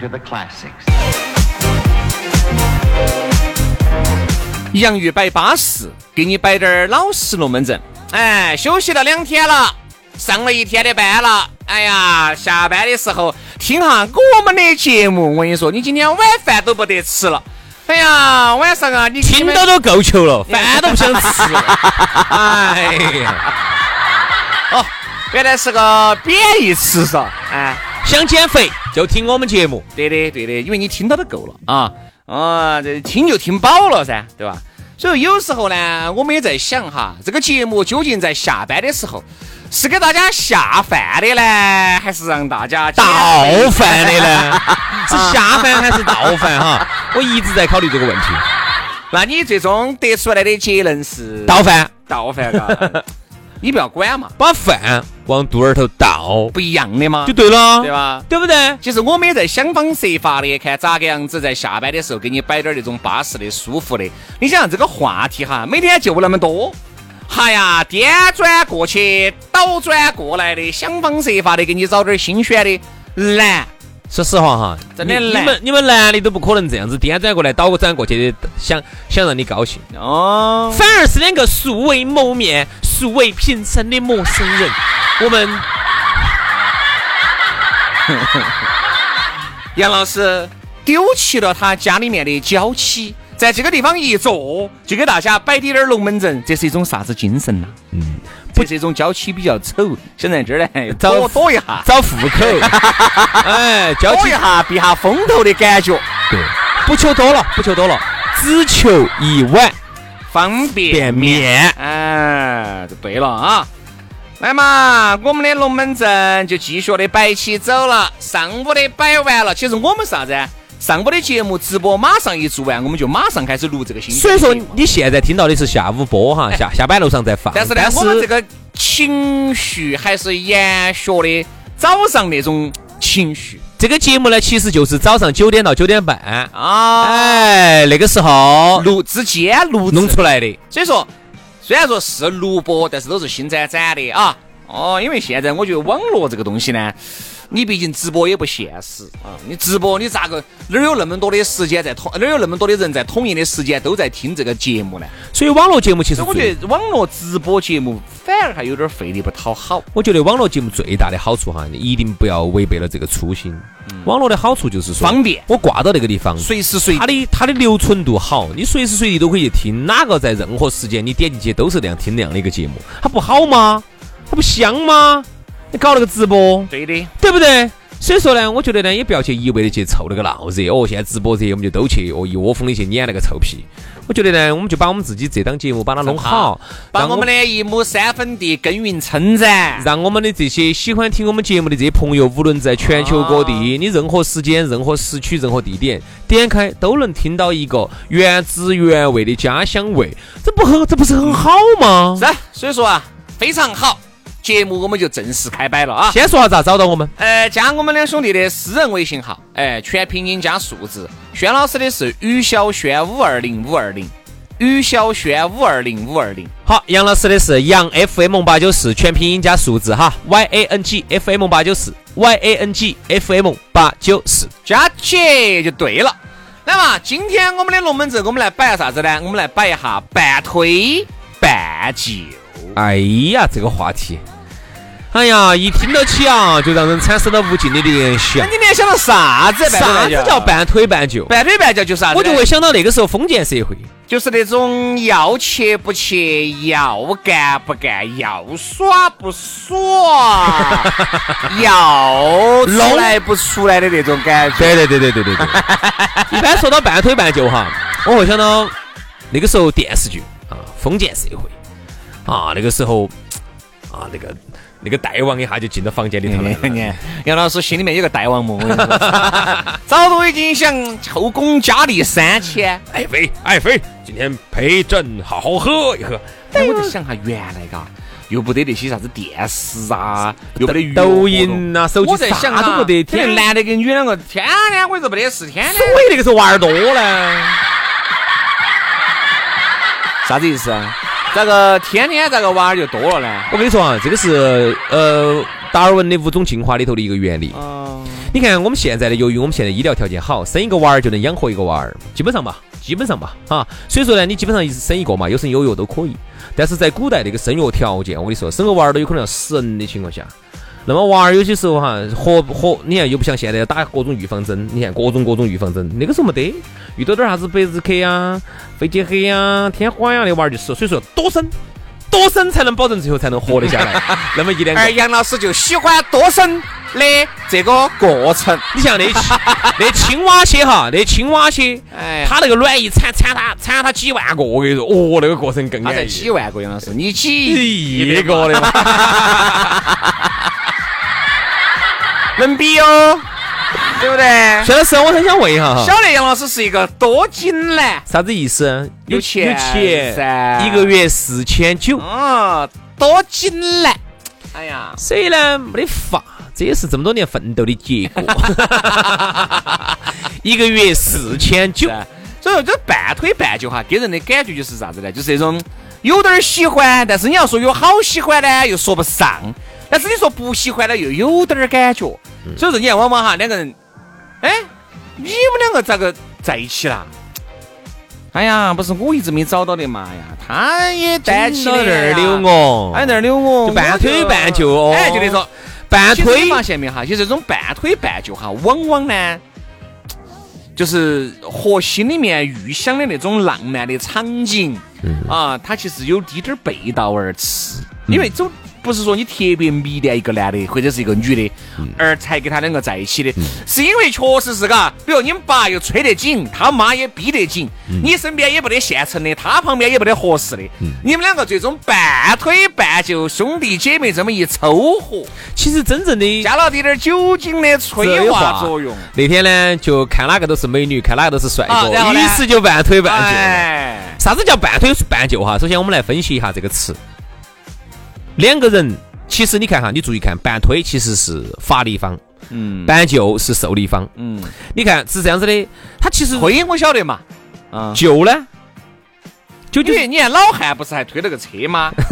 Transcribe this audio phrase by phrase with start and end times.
[0.00, 0.70] To return to the classics.
[4.72, 7.80] 洋芋摆巴适，给你摆点儿老实龙门阵。
[8.12, 9.74] 哎，休息了两天了，
[10.16, 11.48] 上了一天的班了。
[11.66, 17.42] 哎呀，下班的时候听哈我们的节目，我跟你说，你今天晚饭都不得吃了。
[17.86, 21.42] 哎呀，晚上啊，你听到都够球了，饭都不想吃。
[22.30, 23.34] 哎呀，
[24.72, 24.84] 哦，
[25.32, 27.24] 原来是个贬义词嗦。
[27.52, 29.82] 哎，想减肥 就听我们节目。
[29.94, 31.92] 对的，对的，因为你听到都够了啊
[32.26, 34.56] 啊，这听就听饱了噻，对吧？
[34.98, 39.24] 所以有时候呢，我们也在想哈，这个节目究竟在下班的时候
[39.70, 43.04] 是给大家下饭的呢，还是让大家倒
[43.70, 44.60] 饭的呢？
[45.08, 46.86] 是下饭还是倒饭哈？
[47.16, 48.26] 我一直在考虑这个问题。
[49.12, 52.68] 那你最终得出来的结论是倒饭，倒饭嘎，
[53.60, 58.22] 你不要管嘛，把饭往肚儿头倒，不一样的嘛，就对了，对吧？
[58.28, 58.76] 对不对？
[58.80, 64.10] 其实我们也在想方设法的，看咋个样子在下班的时候给你摆点那种巴适的、舒服的。
[64.40, 66.72] 你想这个话题哈，每天就那么多，
[67.28, 72.80] 哈呀，颠转过去、倒转过来的，想方设法的给你找点新鲜的，
[73.36, 73.66] 难。
[74.10, 84.68] 说实话哈，真的你们你们男的都不可能这样子颠转过来、倒转过去的，想想让你高兴，哦，反而是两个素未谋面、素未平生的陌生人，
[85.22, 85.48] 我们
[89.76, 90.48] 杨老师
[90.84, 98.18] 丢弃了他家里面的娇妻，在这个地方一坐，就给大家摆点点龙门阵，这是一种啥子精神呐、嗯，
[98.54, 102.46] 这是一种娇妻比较丑，想在这儿呢 躲躲一下，找户口，
[103.44, 105.98] 哎，交起躲一下避下风头的感觉，
[106.30, 106.38] 对，
[106.86, 107.98] 不求多了，不求多了，
[108.40, 109.70] 只求一碗
[110.32, 111.70] 方便便面。
[111.78, 113.66] 哎，就对了啊。
[114.40, 118.10] 来嘛，我们的龙门阵就继续的摆起走了。
[118.18, 120.34] 上午的摆完了，其实我们啥子？
[120.80, 124.14] 上午的节目直播马上一做完，我们就马上开始录这个新。
[124.14, 127.52] 所以说你现在听到的是下午播哈，下下班路上再放。
[127.54, 128.42] 但是呢，我们这个
[128.72, 131.46] 情绪还是延续的
[131.76, 136.16] 早上那种情绪这个节目呢，其实就是早上九点到九点半，
[136.50, 140.58] 啊，哎，那个时候录之间录弄出来的。
[140.70, 141.06] 所以说，
[141.60, 144.34] 虽然说是录播，但是都是新崭崭的啊。
[144.66, 146.90] 哦，因为现在我觉得网络这个东西呢，
[147.50, 149.36] 你毕竟直播也不现实啊。
[149.46, 155.06] 你直播你咋个哪儿有那么多的时间在统，哪儿有那么多的人在统一的时间都在听这个节目呢？
[155.32, 159.82] 所以网络节目其实我觉得网络直播节目反而还有点费力不讨好。
[159.92, 163.54] 我觉得网络节目最大的好处哈，你一定不要违背了这个初心。
[164.04, 173.82] 网络的好处就是说方便我挂到那个地方，随时随地它的它的留存度好，你随时随地都可以听，哪个在任何时间你点进去都是那样听那样的一个节目，它不好吗？
[174.30, 175.24] 它不香吗？
[175.72, 177.70] 你搞了个直播，对的，对不对？
[178.00, 180.86] 所以说呢，我觉得呢，也不要去一味的去凑那个闹热哦。
[180.88, 183.64] 现在直播热，我们就都去哦，一窝蜂的去撵那个臭屁。
[184.06, 186.58] 我觉得呢，我们就把我们自己这档节目把它弄好，
[186.90, 189.80] 把我们的一亩三分地耕耘称赞。
[189.84, 200.10] 让我们的这些喜欢听我们节目的这些朋友，无论在全球各地，你任何时间、任何时区、任何地点，点开都能听到一个原汁原味的家乡味，
[200.42, 202.18] 这不很这不是很好吗？
[202.18, 202.26] 是，
[202.60, 203.04] 所以说啊，
[203.38, 204.00] 非常好。
[204.42, 206.10] 节目我们就正式开摆了啊！
[206.12, 207.08] 先说下咋找到我们？
[207.16, 211.08] 呃，加我们两兄弟的私人微信号，哎，全拼音加数字。
[211.32, 214.08] 轩老师的是于小轩五二零五二零，
[214.58, 216.48] 于小轩五二零五二零。
[216.64, 224.48] 好，杨老师的是杨 FM 八九四，全拼音加数字哈，Y A N G F M 八九四，Y A N G F M 八九四。
[224.64, 226.16] 加起就对了。
[226.64, 229.20] 那么今天我们的龙门阵，我们来摆下啥子呢？
[229.22, 231.06] 我们来摆一下半推
[231.40, 232.39] 半就。
[232.76, 232.96] 哎
[233.32, 234.18] 呀，这个话题，
[235.12, 238.46] 哎呀，一听到起啊，就让人产生了无尽的联想那。
[238.50, 239.68] 你联想到啥子？
[239.68, 241.24] 啥子叫半推半就？
[241.26, 241.84] 半推半就？
[241.84, 242.16] 就是啥子？
[242.16, 243.76] 我就会想到那个时候封建社会，
[244.06, 250.84] 就是那种要切不切，要干不干，要耍不耍，
[251.60, 254.58] 要出来不出来的那种感觉。
[254.58, 255.46] 对对对对对对对。
[256.38, 257.66] 一般说到半推半就哈，
[258.06, 258.68] 我会想到
[259.30, 261.50] 那个时候电视剧啊，封建社会
[262.30, 263.10] 啊，那个时候
[263.90, 264.32] 啊，那个
[264.80, 266.48] 那个大王一下就进到房间里头了。
[266.70, 266.92] 你，
[267.24, 268.56] 杨老师心里面有个大王梦，
[269.84, 270.72] 早都已经想
[271.12, 272.80] 后宫佳丽三千。
[272.92, 276.14] 爱妃，爱妃，今天陪朕好好喝一喝。
[276.52, 277.84] 哎，我在想哈，原来嘎，
[278.28, 287.42] 又不得那些啥子电视啊，又不得抖音呐、手机啥都不得，天天男的跟女两个天天我说没得事，天天所以那个时候娃儿多呢。
[290.28, 290.96] 啥子意思啊？
[291.34, 293.42] 咋个天天咋个娃儿就多了呢？
[293.52, 295.42] 我跟你说啊，这个是呃
[295.72, 297.52] 达尔文的物种进化里头的一个原理。
[297.56, 298.04] 嗯，
[298.34, 303.66] 你看我们现在的，由于我们现在医疗条件好，生一个娃儿就能养活一个娃儿，基本上吧，基本上吧，哈。
[303.88, 306.16] 所以说呢，你基本上一生一个嘛，有生有育都可以。
[306.56, 310.26] 但是在古代那个生育条件，我跟你说，生个娃儿都有可能要死人的情况下，
[310.86, 316.54] 那么娃儿有些时候哈，活活，你看又不像现在要打各种预防针，你看各种各种预防针，那个时候没得，
[316.96, 318.40] 遇到点啥子百日咳呀、
[318.78, 320.74] 肺结核呀、天花呀，那娃儿就死。
[320.74, 321.46] 所以说多生。
[322.10, 324.02] 多生才能保证最后才能活得下来，
[324.36, 324.80] 那么一两个。
[324.82, 326.60] 而杨老师就喜欢多生
[326.94, 328.58] 的这个过程。
[328.74, 329.04] 你像那
[329.78, 336.08] 那青蛙些哈，那青蛙些，哎它那个卵一产产它产它几万个，我跟你说，哦，那个过程更安逸。
[336.08, 338.72] 几万个杨老师，你几亿个的嘛，
[342.38, 343.20] 能比哦，
[344.00, 344.64] 对不对？
[344.64, 348.90] 孙老师，我很想问一下哈，晓得杨老师是一个多金男，啥子意思？
[349.06, 352.68] 有钱有钱噻一个月四千九，嗯，
[352.98, 353.94] 多金男。
[354.52, 358.24] 哎呀，所以呢没得法，这也是这么多年奋斗的结果。
[360.42, 361.88] 一个月四千九，
[362.40, 365.12] 所以说这半推半就哈，给人的感觉就是啥子呢？
[365.12, 365.60] 就是那种
[366.02, 369.52] 有点儿喜欢，但是你要说有好喜欢呢，又说不上；
[369.90, 372.00] 但是你说不喜欢呢，又有点儿感觉。
[372.56, 373.72] 所以说你看，往往哈两个人，
[374.40, 374.52] 哎，
[375.16, 377.06] 你们两个咋个在一起啦？
[378.32, 384.68] 哎呀，不是我一直没找到的嘛呀，他也单起那儿溜我，哎那儿溜我，就半推半就。
[384.68, 385.44] 哦哎，就那种。
[385.88, 386.48] 半推。
[386.48, 387.04] 发现没有哈？
[387.04, 389.40] 其实这种半推半就哈，往往呢，
[390.76, 394.78] 就是和心里面预想的那种浪漫的场景，
[395.28, 398.48] 啊，它其实有滴点儿背道而驰，因为总
[398.82, 401.52] 不是说你特别迷恋一个男的或者是一个女的，
[401.98, 403.32] 而才跟他两个在一起的，
[403.66, 407.68] 是因为确实是嘎，比如你们爸又催得紧，他妈也逼得紧，
[408.02, 410.62] 你身边也没得现成的，他旁边也没得合适的，
[411.02, 415.22] 你们两个最终半推半就，兄弟姐妹这么一凑合。
[415.54, 418.96] 其实真正的加了点点酒精的催化作用。
[419.14, 423.36] 那天呢，就看哪个都是美女，看哪个都是帅哥，于是就半推半就。
[423.36, 425.58] 哎，啥子叫半推半就哈？
[425.58, 426.96] 首先我们来分析一下这个词。
[428.40, 428.96] 两个人，
[429.28, 434.08] 其实你看哈，你注意看，半推其实是发力方，嗯半就，是受力方。
[434.16, 434.42] 嗯，
[434.74, 435.68] 你看是这样子的，
[436.00, 437.20] 他其实推我晓得嘛，
[437.70, 438.46] 啊，就呢，
[439.70, 441.92] 就就因为你看老汉不是还推了个车吗？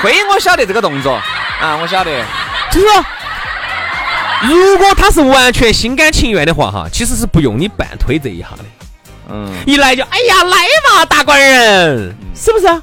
[0.00, 1.14] 推我晓得这个动作
[1.60, 2.24] 啊，我晓得。
[2.70, 3.04] 就是说，
[4.48, 8.64] 如果他是完全心甘情愿的话哈，其实是不用你半推这一下的。
[9.30, 10.56] 嗯，一来就哎呀来
[10.88, 12.82] 嘛，大官人，是不是啊？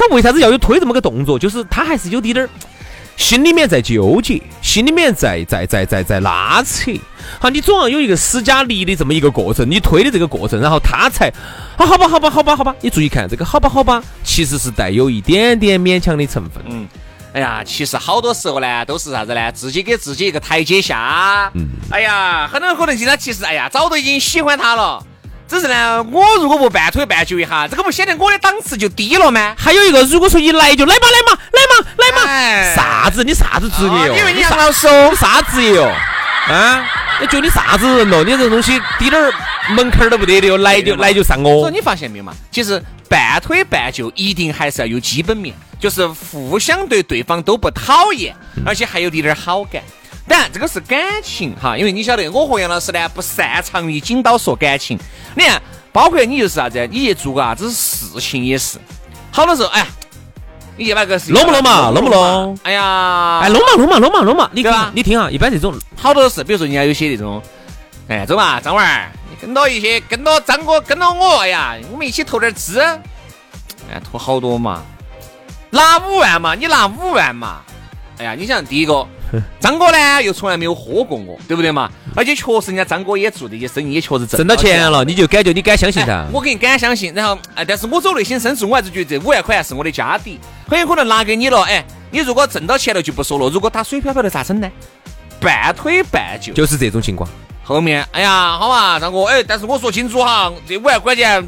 [0.00, 1.38] 他为啥子要有推这么个动作？
[1.38, 2.48] 就是他还是有滴点儿
[3.18, 6.90] 心里面在纠结，心里面在在在在在拉扯。
[7.38, 11.28] 好，你总要有一个施加力的这么一个过程，你推的这个过程，然后他才
[11.76, 12.74] 啊，好吧，好吧，好吧，好吧。
[12.80, 16.64] 你注意看这个，好吧，好吧，其实是带有一点点勉强的成分。
[16.66, 16.88] 嗯，
[17.34, 19.52] 哎呀，其实好多时候呢，都是啥子呢？
[19.52, 21.50] 自己给自己一个台阶下。
[21.52, 25.04] 嗯，哎呀，很多人可能性他其实哎呀，早都已经喜欢他了，
[25.50, 29.52] 只是呢，我如果不半推半就一下，这个不显得我的档次就低了吗？
[29.58, 33.24] 还有一个，如果说一来就来嘛，来嘛，来嘛，来嘛，哎啥子？
[33.24, 34.14] 你啥子职业哦？
[34.16, 35.92] 因为你杨啥老师哦你，啥职业哦？
[36.48, 36.86] 啊？
[37.20, 38.22] 你觉得你啥子人咯？
[38.22, 39.32] 你这东西滴点儿
[39.74, 41.60] 门槛儿都不得的哟，来就来就上哦。
[41.62, 42.32] 所以你发现没有嘛？
[42.52, 49.82] 其实半推半就一定还是要有基本面，就是互相对对方都不讨厌，而且还有滴点儿好感。
[50.30, 54.96] 当然，这个是感情哈，因为你晓得，我和杨老师呢不擅长于紧刀说感情。
[55.34, 55.60] 你看，
[55.90, 58.78] 包括你就是啥子，你去做个啥子事情也是，
[59.32, 59.84] 好多时候，哎，
[60.76, 62.56] 你去把个事弄不弄嘛弄不弄？
[62.62, 64.48] 哎呀，哎，弄嘛弄嘛弄嘛弄嘛！
[64.52, 67.42] 你听你听啊，一般这种好多事，比如说人家有些那种，
[68.06, 72.80] 哎，走嘛，张文儿，你跟到一些，跟到张哥，跟到我，哎呀，我们一起投点资。
[72.80, 74.84] 哎，投好多嘛，
[75.70, 77.62] 拿五万嘛，你拿五万嘛。
[78.20, 79.06] 哎呀，你想第一个，
[79.58, 81.90] 张哥呢又从来没有喝过我，对不对嘛？
[82.14, 86.26] 而且确实人家张哥也做这些生意，也确实挣挣到钱了，你就感觉你敢相信他哎。
[86.30, 91.62] 我给你敢相信，然后哎，但是我走内心深处，我还是觉得这五万块钱是我的家底，很有可能拿给你了。
[91.62, 94.70] 哎，你如果挣到钱了就不说了，如果打水漂漂的咋整呢？
[95.40, 96.52] 半推半就。
[96.52, 97.26] 就是这种情况。
[97.64, 101.42] 后面，哎呀，好嘛，张哥，哎，但是我说清楚哈，这五万块钱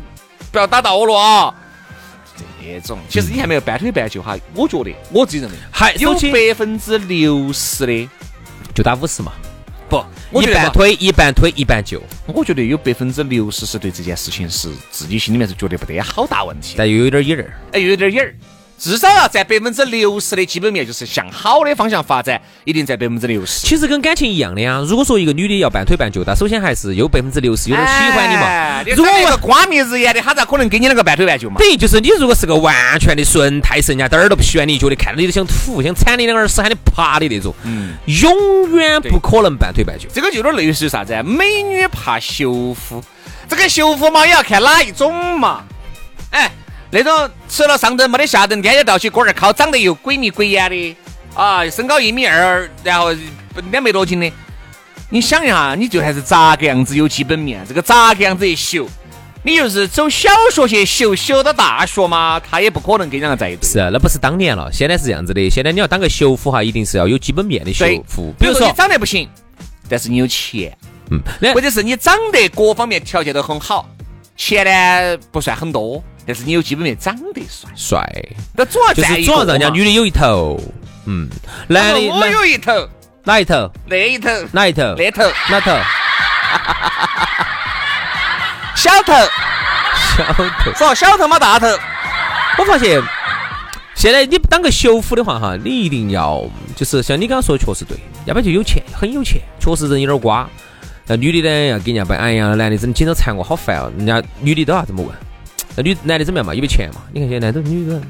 [0.50, 1.54] 不要打到我了啊。
[2.62, 8.08] 这种，其实你还没有半推半就哈，我觉得我自己认为还有百分之六十的
[8.74, 9.32] 就打五十嘛，
[9.88, 17.52] 不，我一半推一半推一半就，我觉得有百分之六十是对这件事情是自己心里面是觉得不得好大问题，但又有点瘾儿。
[17.72, 18.34] 哎，又有点瘾儿。
[18.82, 23.64] 至少要占百分之六十的基本面，就是向好的方向发展，一定占百分之六十。
[23.64, 24.84] 其实跟感情一样的呀。
[24.84, 28.42] 如果说一个女的要半推半就，她首先还是有百分之六十有点喜欢你嘛。
[28.42, 31.60] 哎如果一个光明日眼的，她咋可能给你那个半推半就嘛？
[31.60, 40.08] 等于就是你如果是个完全的纯太神，人家点儿都不喜欢你，觉得看到你都想吐，想铲你两耳屎喊你爬的那种，嗯永远不可能半推半就。
[40.12, 41.22] 这个就有点类似于啥子啊？
[41.22, 43.00] 美女怕修夫，
[43.48, 45.62] 这个修夫嘛也要看哪一种嘛。
[46.30, 46.50] 哎，
[46.94, 50.96] 那种吃了上顿没得下顿，天天到起锅儿烤，长得又鬼迷鬼眼的
[51.34, 53.10] 啊，身高一米二，然后
[53.70, 54.30] 两百多斤的，
[55.08, 57.64] 你想一下，你就还是咋个样子有基本面？
[57.66, 58.86] 这个咋个样子一修？
[59.42, 63.66] 你就是走小学去修，修到大学嘛，他也不可能跟人家在一堆。
[63.66, 65.48] 是啊，那不是当年了，现在是这样子的。
[65.48, 69.26] 现在你要当个修复哈，一定是要有基本面的修复，比如说你，长得不行，
[69.88, 70.76] 但是你有钱。
[71.10, 71.20] 嗯，
[71.54, 73.88] 或者是你长得各方面条件都很好，
[74.36, 78.24] 钱呢不算很多，但是你有基本面，长得帅，帅，
[78.56, 79.90] 那主要就是主要让人家女的。
[79.90, 80.60] 有一头，
[81.06, 81.28] 嗯，
[81.68, 82.88] 男的我男有一头，
[83.24, 83.70] 哪一头？
[83.86, 84.94] 那一头，哪一头？
[84.96, 85.72] 那头，哪头？
[88.74, 89.12] 小头，
[90.16, 90.44] 小头。
[90.74, 91.66] 说小头嘛大头，
[92.58, 93.00] 我发现
[93.94, 100.48] 现在你当个修妇的话哈，你一定要就是像你刚刚说的，确实对，要不然就有钱，很有钱，确实人有点瓜。
[101.06, 103.92] 那女的呢，要给人家摆，哎呀，男的真的经常缠我，好烦哦。
[103.96, 105.14] 人家女的都要这么问，
[105.76, 106.54] 那女男的怎么样嘛？
[106.54, 107.02] 有没有钱嘛？
[107.12, 108.00] 你看现在男都女的有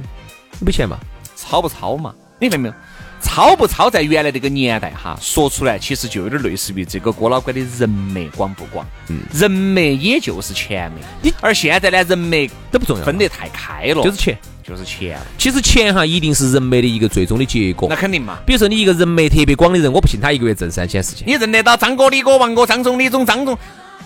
[0.65, 0.99] 没钱嘛？
[1.37, 2.15] 超不超嘛？
[2.39, 2.75] 你发现没有？
[3.23, 8.85] 超不超，在原来那个年代哈，说出来其实就有点类似于这个郭老倌的人脉广不广？
[9.09, 10.99] 嗯，人脉也就是钱脉。
[11.23, 14.37] 你而现在呢，人脉都不重要，分得太开了，就是钱。
[14.65, 15.19] 就是钱。
[15.39, 17.97] 其实钱哈，一定是人脉的一个最终的结果那。
[17.97, 18.39] 肯定嘛。
[18.47, 21.27] 比如说你一个人脉特别广的人，我不信他一个月挣三千四千。
[21.29, 23.57] 你认得到张哥、李哥、王哥、张总、李总、张总，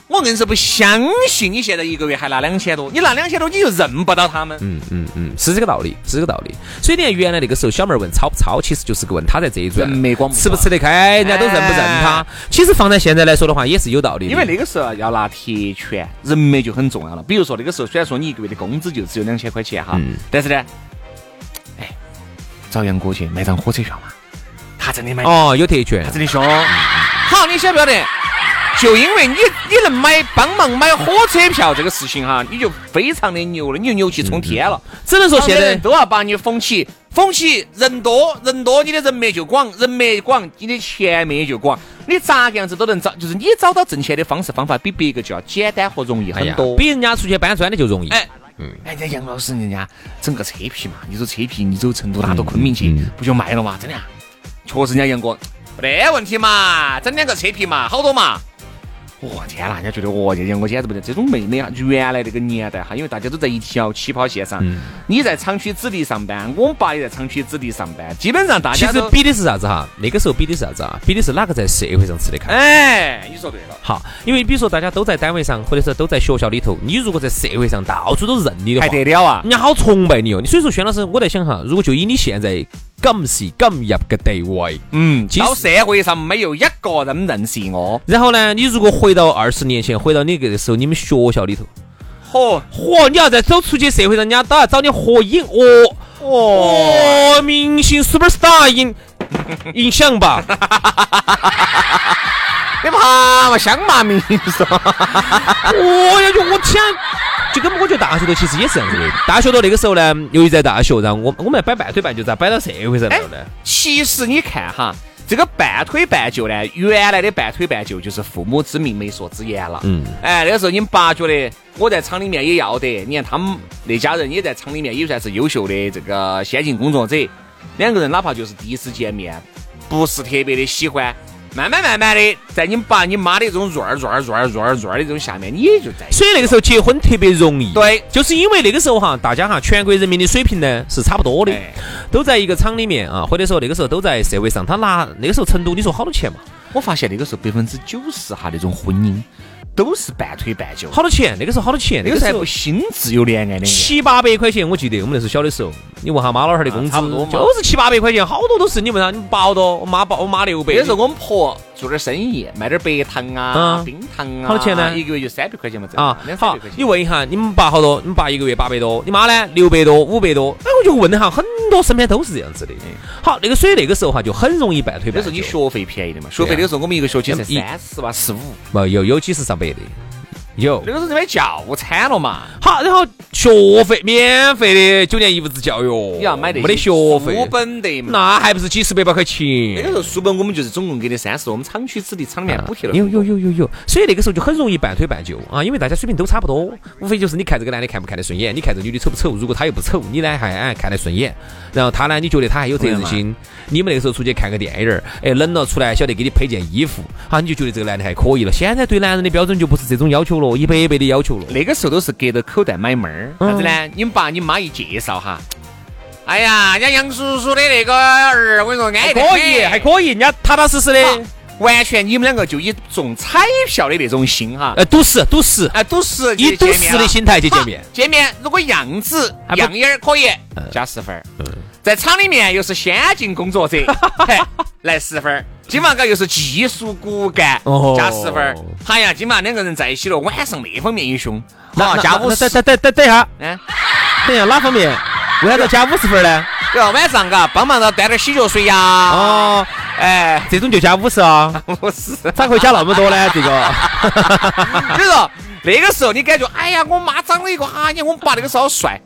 [0.09, 4.57] 我硬是不相信你现在一个月还拿两千多，你拿两千多你就认不到他们。
[4.61, 6.55] 嗯嗯嗯，是这个道理，是这个道理。
[6.81, 9.85] 所以你看，原来那个时候小妹儿问超不超，其实就是个问他在这一转
[10.33, 12.27] 吃不吃得开，人家都认不认他哎。
[12.51, 14.31] 其实放在现在来说的话，也是有道理的。
[14.33, 17.23] 因为那个时候要拿铁拳，人脉就很重要了。
[17.25, 20.65] 比如说那个时候，虽然说你一个月的工资就只有两千块钱哈，嗯但是呢，
[21.81, 21.91] 哎，
[22.71, 24.13] 找杨哥去买张火车票嘛，
[24.79, 26.41] 他真的买，哦，有特权他，真的凶。
[26.41, 27.93] 好，你晓不晓得？
[28.79, 34.81] 就因为你你能买帮忙买火车票这个事情哈，你就非常的牛了，你就牛气冲天了。
[35.07, 41.79] 只能说现在人都要把你捧起，捧起人多人多，你的人脉就广，人脉广，你的钱脉也就广。
[42.07, 46.77] 你咋个样子都能找，就是你找到挣钱的方式方法，比别个就要简单和容易很多。
[46.77, 48.11] 比人家出去搬砖的就容易。
[48.11, 48.29] 哎，
[48.59, 49.89] 嗯，哎，人家杨老师人家
[50.21, 53.79] 整个车皮嘛，你说车皮，你走成都拿到昆明去，不就卖了嘛？
[53.81, 54.07] 真的啊，
[54.67, 55.37] 确实人家杨哥
[55.81, 58.39] 没得问题嘛，整两个车皮嘛，好多嘛。
[59.27, 64.65] 我、天啦，人家觉得我这杨哥简直不得，这种妹妹啊，原来那个年代哈，因为大家都在一条起跑线上，
[65.07, 69.89] 你在厂区子弟上班，我们爸也在厂区子弟上班，基本上大家，其实比的是啥子哈？
[69.99, 71.01] 那个时候比的是啥子啊？
[71.07, 72.53] 比的是哪个在社会上吃得开。
[72.53, 79.41] 哎，你说对了，好，因为比如说大家都在单位上，或者是都在学校里头，你如果在社会上到处都认你的话还，得了啊？
[79.43, 80.41] 人家好崇拜你哦。
[80.41, 82.65] 你所以说，轩老师，我在想哈，如果就以你现在
[83.07, 91.65] 咁是咁入嘅地位，嗯，到社会上没有一个人认识我，然后呢，你如果回到二十年前，回到那个时候，你们学校里头，
[92.33, 95.95] 嚯嚯，你要再走出去社会上，人家都要找你合影哦。
[96.21, 98.93] 哦，明星 superstar 影
[99.75, 100.43] 影响吧？
[102.83, 103.57] 你怕嘛？
[103.57, 104.21] 香嘛明
[104.51, 106.83] 说，哦呀，就我天，
[107.57, 109.11] 就跟我觉得大学头其实也是这样子的。
[109.27, 113.37] 大学头那个时候呢，由于在大学，然后我我们摆半推半就咋摆到社会上来了呢？
[113.65, 114.95] 其实你看哈，
[115.27, 119.81] 这个半推半就呢，原来的半推半就就是父母之命，媒妁之言了。
[119.85, 127.17] 嗯，哎，那个时候你们爸觉得我在厂里面也要得，你看他们那家人也在厂里面也算是优秀的这个先进工作者，
[127.79, 129.41] 两个人哪怕就是第一次见面，
[129.89, 131.15] 不是特别的喜欢，
[131.57, 136.07] 慢慢慢慢的，在你爸你妈的这种润儿润儿润儿润儿润儿的这种下面，你也就在。
[136.11, 137.73] 所以那个时候结婚特别容易。
[137.73, 141.73] 对就是因为那个时候哈，大家哈，全国人民的水平呢是差不多的哎，
[142.13, 146.39] 都在一个厂里面啊，或者说那个时候都在社会上，他拿那个时候成都，你说好多钱嘛？
[146.73, 149.15] 我发现那个时候百分之九十哈那种婚姻
[149.75, 151.37] 都是半推半就，好多钱？
[151.39, 152.03] 那个时候好多钱？
[152.05, 153.67] 那个时候还不新自由恋爱的。
[153.67, 155.71] 七八百块钱，我记得我们那时候小的时候，
[156.01, 160.73] 你问下妈老汉儿的工资，啊差不多就是七八百块钱，好多都是你问他，你八好多，我妈八我妈六百。
[160.75, 166.79] 那时候我们婆做点生意，卖点白糖啊、嗯冰糖啊，好多钱呢一个月就三百块钱嘛，啊两，三好百块，钱。
[166.79, 168.01] 你问一下，你们爸好多？
[168.01, 170.57] 你们爸一个月八百多，你妈呢六百多、五百多？
[170.61, 172.73] 哎，我就问了哈，很多身边都是这样子的。
[173.23, 175.19] 好，那个所以那个时候哈，就很容易半推半就。
[175.19, 178.39] 那时候你学费便宜的嘛，学费那个时候我们一个学期才一三十吧，十五。
[178.73, 179.77] 没有有几十上百的，
[180.57, 180.93] 有那。
[180.93, 188.11] 个时候在买教餐了嘛，好，然后学费免费的九年义务制教育，你要买的没得学费书费，本的嘛。
[188.11, 189.47] 那还不是几十百把块钱
[189.77, 189.91] 那个？
[189.91, 192.95] 时候书本我们就是总共给的三十，我们厂区子弟厂里面补贴了。
[192.97, 201.33] 有有有有有，所以那个时候就很容易半推半就啊，因为大家水平都差不多，无非就是你看这个男的看不看得顺眼，你看这个女的丑不丑，如果她又不丑，你呢还哎看得顺眼，
[201.73, 203.33] 然后他呢你觉得他还有责任心，
[203.69, 208.51] 你们那个时候出去看个电影儿，哎冷了出来晓得给你配件衣服，好你就觉得这个男的还可以了。
[208.51, 211.45] 现在对男人的标准就不是这种要求了，一百倍的要求了。
[211.51, 213.51] 那个时候都是隔着口袋买妹儿，嗯。
[213.51, 213.91] 啥子呢？
[213.95, 215.39] 你们爸你妈一介绍哈，
[216.25, 221.05] 哎呀，人家杨叔叔的那个儿，我跟你说，安逸可以，还可以，人家踏踏实实的，
[221.59, 227.85] 完全你们两个就以中彩票的那种心哈，呃，赌石赌石，哎，赌石以赌石的心态去见面。
[227.93, 230.31] 见面如果样子样样眼儿可以，
[230.73, 231.23] 加十分儿。
[231.83, 233.77] 在厂里面又是先进工作者，
[234.27, 234.39] 嘿
[234.81, 235.45] 来十分儿。
[235.69, 238.55] 今晚个又是技术骨干，哦加十分儿。
[238.87, 241.43] 哎呀，今晚两个人在一起了，晚上那方面也凶，
[241.75, 242.63] 那好加五十等。
[242.63, 243.59] 等等等一下，嗯，
[244.29, 244.89] 等一下哪方面？
[245.43, 246.45] 为啥子要加五十分呢？
[246.73, 246.91] 对吧？
[246.93, 248.77] 晚上嘎，帮忙到端点洗脚水呀。
[248.77, 249.67] 哦，
[249.99, 251.53] 哎，这种就加五十啊？
[251.83, 252.15] 五十。
[252.33, 253.29] 咋会加那么多呢？
[253.35, 253.73] 这个
[254.97, 255.31] 你说
[255.65, 259.01] 那个时候你感觉，哎呀，我妈长了一个，哎呀，我们爸那个时候好帅。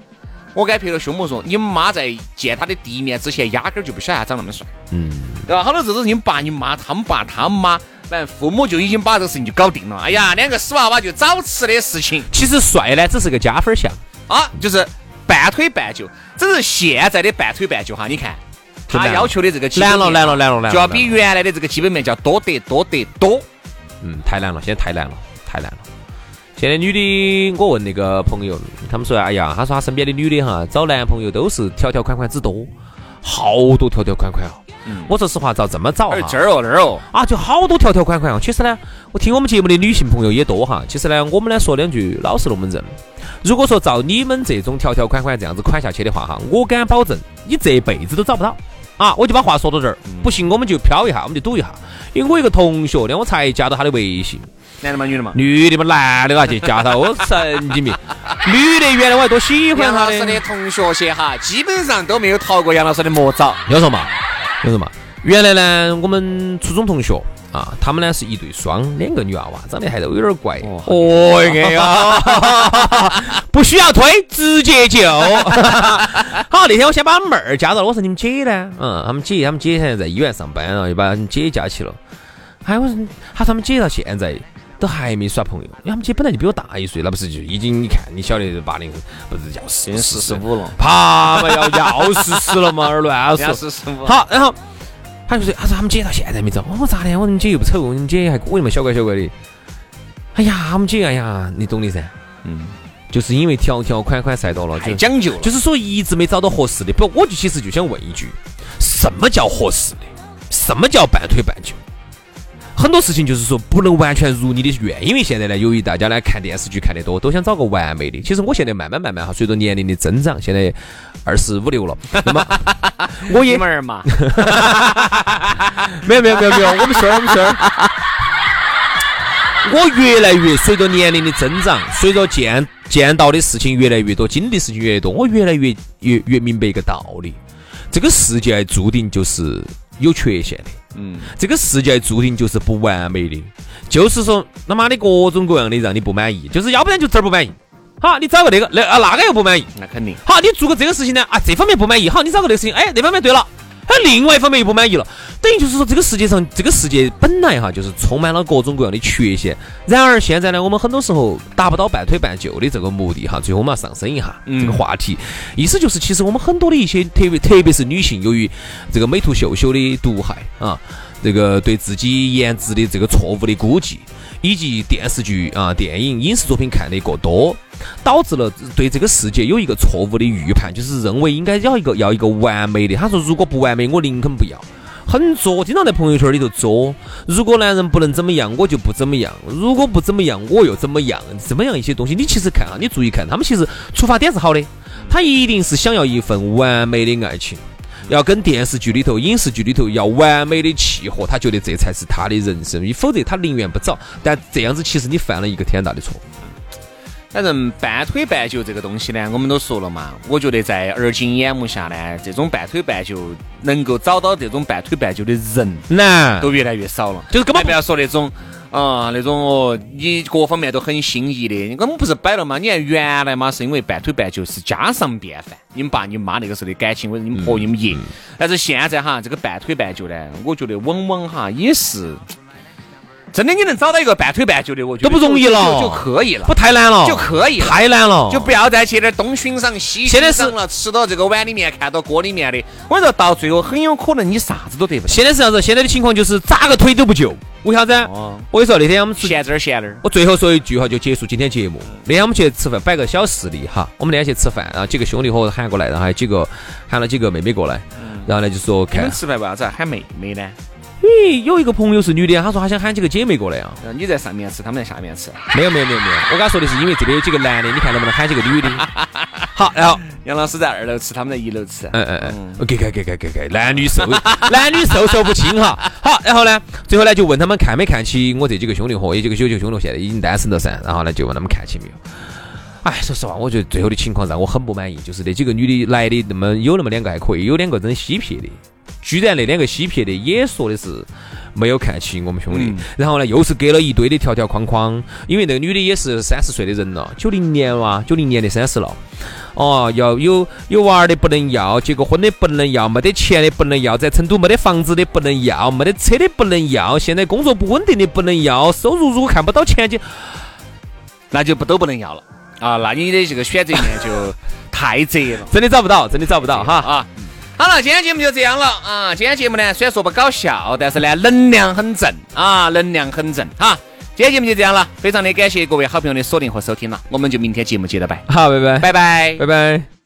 [0.55, 5.11] 我敢拍着胸脯说，你们妈在见他的第一面之前，压根儿就不晓得他长那么帅，嗯，
[5.47, 5.63] 对吧？
[5.63, 9.97] 好多时候都是你们爸、你妈、他们爸、他们妈，反正父母就已经把这个事情就搞定了。
[9.99, 13.93] 哎呀，两个死娃娃就早吃的事情其实帅呢只是个加分项，
[14.27, 14.87] 啊，就是
[15.27, 16.09] 半推半就。
[16.37, 18.35] 只是现在的半推半就哈，你看
[18.89, 23.41] 他要求的这个基本难了难了难了难了，就要比原来的这个基本面叫多得多得多。
[24.03, 25.13] 嗯太难了，现在太难了，
[25.47, 25.79] 太难了。
[26.61, 28.55] 现在女的，我问那个朋友，
[28.91, 32.67] 他们说，哎呀，他说他身边的女的哈，找男朋友都是条条款款之多，
[33.23, 34.53] 好多条条款款哦。
[35.09, 38.39] 我说实话，照这么找哈，而这儿哦那儿哦，啊，就好多条条款款哦。
[38.39, 38.79] 其实呢，
[39.11, 40.85] 我听我们节目的女性朋友也多哈。
[40.87, 42.85] 其实呢，我们呢说两句老实龙门阵。
[43.43, 48.55] 如果说照你们这种条条款款这样子款下去的话哈，我敢保证你这辈子都找不到。
[49.01, 51.73] 啊，我就把话说到这儿，不信我们就飘一下，我们就赌一下。
[52.13, 54.39] 因为我一个同学呢，我才加到他的微信，
[54.83, 55.07] 男的嘛？
[55.07, 55.33] 女的嘛？
[55.35, 57.95] 女的嘛，男的啊去加他，我神经病。
[58.47, 63.55] 女的原来我还多喜欢他杨老师的同学些哈，基本上都没有逃过杨老师的魔爪。
[63.71, 64.01] 要说嘛？
[64.65, 64.87] 要说嘛？
[65.23, 67.19] 原来呢，我们初中同学
[67.53, 70.61] 啊，他们呢是一对双，两个女娃娃，长得还都有点怪。
[70.87, 72.21] 哦，哎呀，
[73.51, 75.01] 不需要推，直接就。
[76.49, 78.71] 好，那天我先把妹儿加到了，我说你们姐呢？
[78.79, 81.93] 嗯，他们姐，他们姐现在在医院上班了，又把他们姐加起了。
[82.65, 82.97] 哎，我说，
[83.35, 84.39] 他说他们姐到现在
[84.79, 93.53] 都还没耍朋友，因为他们姐本来就比我大一岁，那不是就已经你看你晓得八零后，不是要四四十五了，啪嘛要要四十了嘛，儿乱说。
[93.53, 94.07] 四十五。
[94.07, 94.55] 好，然后
[95.31, 97.11] 他就说，他说他们姐到现在没找，我说咋的？
[97.17, 99.31] 我说你姐又不丑，你们姐还可以嘛，小乖小乖的。
[100.35, 102.03] 哎呀，他们姐，哎呀，你懂的噻，
[102.43, 102.67] 嗯，
[103.13, 105.39] 就是因为条条款款晒到了，就太讲究了。
[105.39, 106.93] 就是说一直没找到合适的。
[106.93, 108.27] 不，我就其实就想问一句，
[108.81, 110.01] 什么叫合适的？
[110.51, 111.75] 什么叫半推半就？
[112.81, 118.23] 很多事情就是说不能完全如你的愿，因为现在呢，由于大家呢看电视剧看得多，都想找个完美的。
[118.23, 120.73] 其实我现在慢慢慢慢哈，随着年龄的增长，现在
[121.23, 122.43] 二十五六了，那么
[123.35, 124.03] 我也你们儿嘛，
[126.09, 127.55] 没有没有没有没有，我们孙儿我们孙儿。
[129.75, 137.35] 我越来越随着年龄的增长，随着见见到的事情越来越多，经历的事情越来越多，我越来越越越明白一个道理：
[137.91, 139.63] 这个世界注定就是
[140.01, 143.43] 有缺陷的，嗯，这个世界注定就是不完美的，
[143.89, 147.53] 就是说他妈的各种各样的让你不满意，就是要不然就这儿不满意，
[148.01, 150.17] 好，你找个那个那啊那个又不满意，那肯定。
[150.25, 153.47] 好，你做个这个事情呢，啊，这方面不满意，好，你找个这个事情，哎，那方面对了，
[153.91, 155.05] 哎，另外一方面又不满意了，
[155.43, 159.57] 等于就是说，这个世界上，这个世界本来哈就是充满了各种各样的缺陷。
[159.85, 163.41] 然而现在呢，我们很多时候达不到半推半就的这个目的哈。
[163.41, 165.19] 最后我们要上升一下这个话题，
[165.57, 168.49] 意思就是，其实我们很多的一些特别特别是女性，由于
[168.93, 170.79] 这个美图秀秀的毒害啊，
[171.23, 174.01] 这个对自己颜值的这个错误的估计，
[174.41, 177.55] 以及电视剧啊、电影、影视作品看的过多，
[178.03, 182.95] 导致了对这个世界有一个错误的预判，就是认为应该要一个要一个完美的。
[182.97, 184.59] 他说，如果不完美，我宁肯不要。
[185.07, 186.95] 很作，经常在朋友圈里头作。
[187.27, 191.21] 如果男人不能怎么样，我就不怎么样；如果不怎么样，我又怎么样？
[191.37, 194.65] 怎么样一些东西，你其实看啊，你注意看，他们其实出发点是好的，
[195.09, 197.59] 他一定是想要一份完美的爱情，
[198.11, 203.97] 要跟电视剧里头、影视剧里头要完美的契合，他觉得这才是他的人生，否则他宁愿不找。
[204.21, 206.21] 但这样子其实你犯了一个天大的错。
[207.29, 210.13] 反正半推半就这个东西呢，我们都说了嘛。
[210.27, 217.25] 我觉得在而今眼目下呢，这种半推半就能够找到这种半推半就的人难，都越来越少了。
[217.31, 218.29] 就是根本不要说那种
[218.71, 222.57] 啊，那种哦，你各方面都很心仪的，我们不是摆了吗？
[222.59, 227.97] 你看原来嘛，是因为半推半就是家常便饭，你们爸你们妈那个时候的感情，或者你们婆你们爷。
[228.39, 232.15] 但是现在哈，这个半推半就呢，我觉得往往哈也是。
[233.33, 245.63] 真的，你能找到一个半推半就的，我觉得都不容易了，就可以了，不太难了，就可以，太难了，就不要再去点东欣赏西欣赏了，吃到这个碗里面，看到锅里面的，我跟你说到最后很有可能你啥子都得不现在是啥子？
[245.63, 247.93] 现在的情况就是咋个推都不救，为啥子？
[248.51, 251.81] 我跟你说，那天我们闲这儿闲那儿，我最后说一句哈就结束今天节目。
[252.05, 256.47] 那天我们去吃饭，摆个小事例哈，我们那天去吃饭，然后几个兄弟伙喊过来，然后还有几个
[256.89, 257.81] 喊了几个妹妹过来，
[258.27, 259.11] 然后呢就说看。
[259.11, 260.49] 吃饭为啥子喊妹妹呢？
[261.03, 263.73] 咦，有一个朋友是女的，她说她想喊几个姐妹过来啊。
[263.97, 265.31] 你在上面吃，他们在下面吃。
[265.57, 268.69] 没有没有没有没有，我跟她说的是因为这边有几个男的，你看能不能喊几个女的。
[269.57, 271.89] 好，然后杨老师在二楼吃，他们在一楼吃。
[271.93, 274.07] 嗯嗯嗯，给给给给给给，男女授
[274.51, 275.79] 男女授受不亲哈。
[276.03, 280.79] 好，然后呢，最后呢就问他们看没看起我这几个兄弟伙，有几个九九兄弟现在已经单身了噻。
[280.85, 281.93] 然后呢就问他们看起没有。
[282.83, 288.49] 哎，说实话，我觉得最后的情况让我很不满意，就是那几个女的来的那么有那么两个还可以，有两个真嬉皮的。
[289.11, 291.05] 居然那两个嬉皮的也说的是
[291.53, 298.97] 没有看起我们兄弟，然后呢又是给了一堆的条条框框，因为那个女的也是三十岁的人了，九零年哇，九零年的三十了，
[299.55, 309.99] 哦，要有有娃儿的不能要，结过婚的不能要，没得钱的不能要，在成都没得房子的不能要，没得车的不能要，现在工作不稳定的不能要，收入如果看不到前景，
[311.31, 312.23] 那就不都不能要了。
[312.61, 314.33] 啊，那你的这个选择面就
[314.71, 316.75] 太窄了， 真的找不到，真的找不到哈。
[316.75, 317.07] 啊。
[317.61, 319.15] 好了，今天节目就这样了啊！
[319.15, 323.79] 今天节目呢，虽然说不搞笑，但是呢，能量很正啊，能量很正哈。
[324.17, 328.25] 今天节目就这样了，非常的感谢各位好朋友的锁定和收听了，我们就明天节目接着拜。
[328.29, 330.00] 好，拜拜，拜拜，拜拜。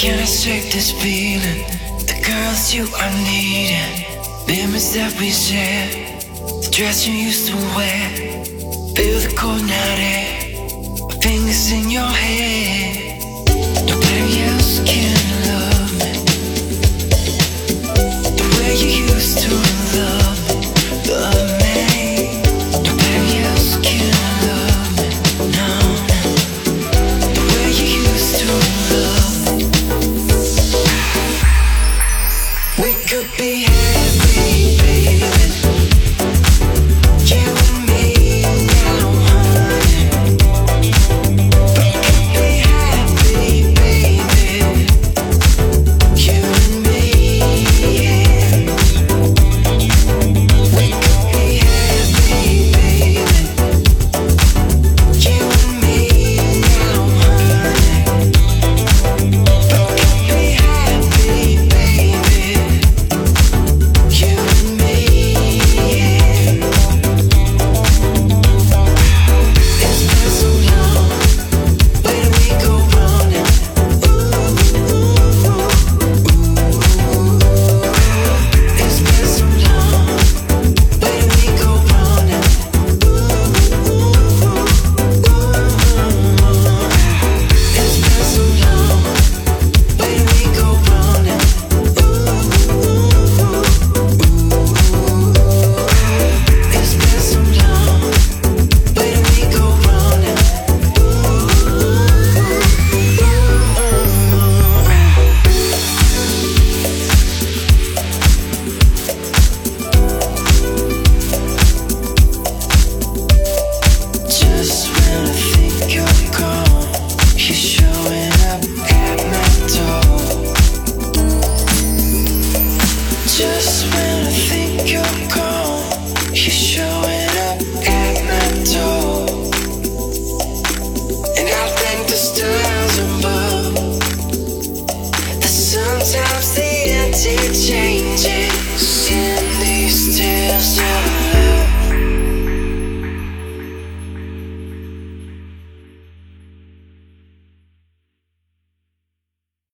[0.00, 1.62] Can't shake this feeling.
[2.06, 4.06] The girls you are needing,
[4.46, 5.90] The memories that we share,
[6.62, 8.08] the dress you used to wear.
[8.96, 10.56] Feel the cold night air,
[11.06, 12.96] my fingers in your hair.
[13.84, 15.12] Nobody else can
[15.44, 16.12] love me
[18.38, 19.69] the way you used to.